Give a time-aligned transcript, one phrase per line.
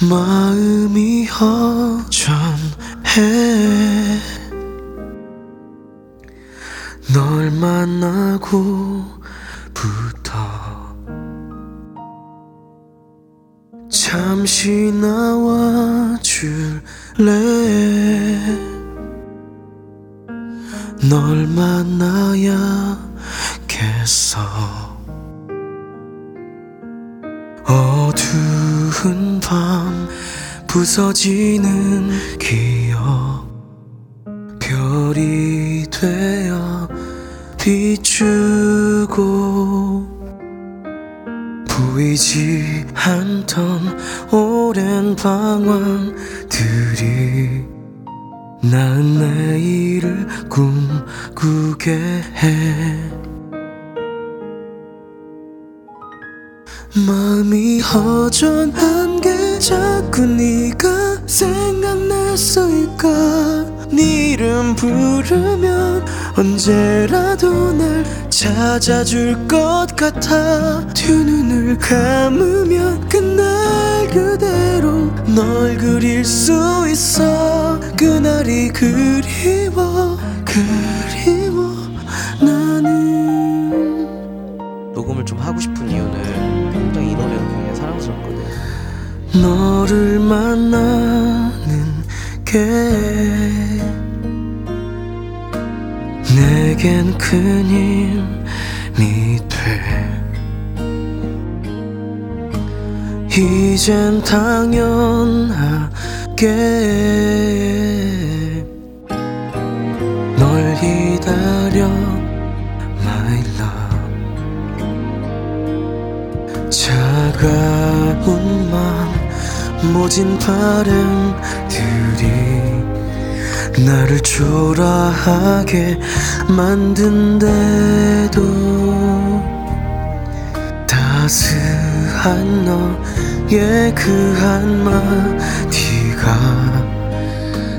[0.00, 1.58] 마음이 허전해.
[7.12, 8.78] 널 만나고부터
[13.90, 16.78] 잠시 나와 줄래?
[21.10, 22.68] 널 만나야겠어?
[27.70, 28.07] 어
[29.00, 30.08] 두운 밤
[30.66, 32.10] 부서지는
[32.40, 33.46] 기억
[34.58, 36.88] 별이 되어
[37.56, 39.14] 비추고
[41.68, 46.16] 보이지 않던 오랜 방황들이
[48.64, 53.18] 난 내일을 꿈꾸게 해
[57.06, 63.08] 마음이 허전한 게 자꾸 네가 생각났을까
[63.90, 66.04] 네 이름 부르면
[66.36, 70.86] 언제라도 날 찾아줄 것 같아.
[70.94, 77.80] 두 눈을 감으면 그날 그대로 널 그릴 수 있어.
[77.96, 81.37] 그날이 그리워 그리워
[89.42, 91.58] 너를 만나는
[92.44, 92.58] 게
[96.36, 99.58] 내겐 큰 힘이 돼.
[103.30, 105.06] 이젠 당연하게
[110.36, 112.17] 널 기다려
[119.92, 121.78] 모진 바람들이
[123.84, 125.98] 나를 초라하게
[126.48, 128.40] 만든데도
[130.86, 135.78] 따스한 너의 그 한마디가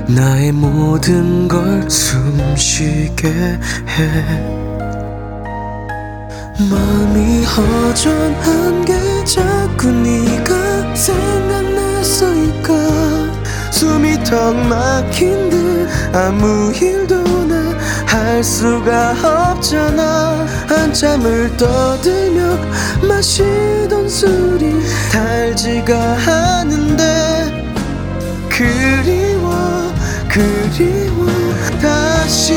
[0.08, 4.60] 나의 모든 걸 숨쉬게 해.
[6.68, 11.59] 마음이 허전한 게 자꾸 네가 생각났을까
[14.30, 17.60] 턱 막힌 듯 아무 일도 나
[18.10, 20.46] 할 수가 없잖아.
[20.66, 22.58] 한참을 떠들며
[23.06, 24.74] 마시던 술이
[25.12, 27.64] 달지가 않은데
[28.48, 29.92] 그리워
[30.28, 31.26] 그리워.
[31.80, 32.54] 다시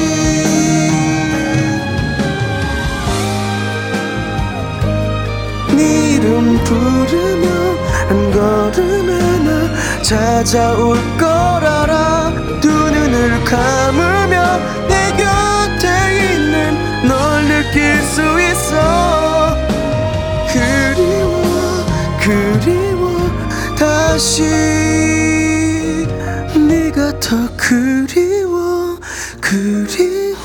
[5.75, 7.72] 네 이름 부르며 한
[8.43, 12.33] 걸음에 나 찾아올 걸 알아.
[12.59, 14.59] 두 눈을 감으며
[14.89, 15.87] 내 곁에
[16.33, 19.55] 있는 널 느낄 수 있어.
[20.51, 21.85] 그리워
[22.19, 23.03] 그리워.
[23.79, 24.43] 다시
[26.53, 28.97] 네가 더 그리워
[29.39, 30.37] 그리워.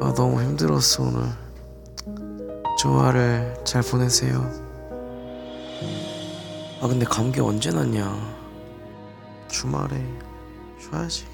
[0.00, 1.47] 아 너무 힘들었어 오늘
[2.78, 4.48] 주말을 잘 보내세요.
[6.80, 8.16] 아 근데 감기 언제 났냐?
[9.48, 10.00] 주말에
[10.78, 11.26] 쉬어야지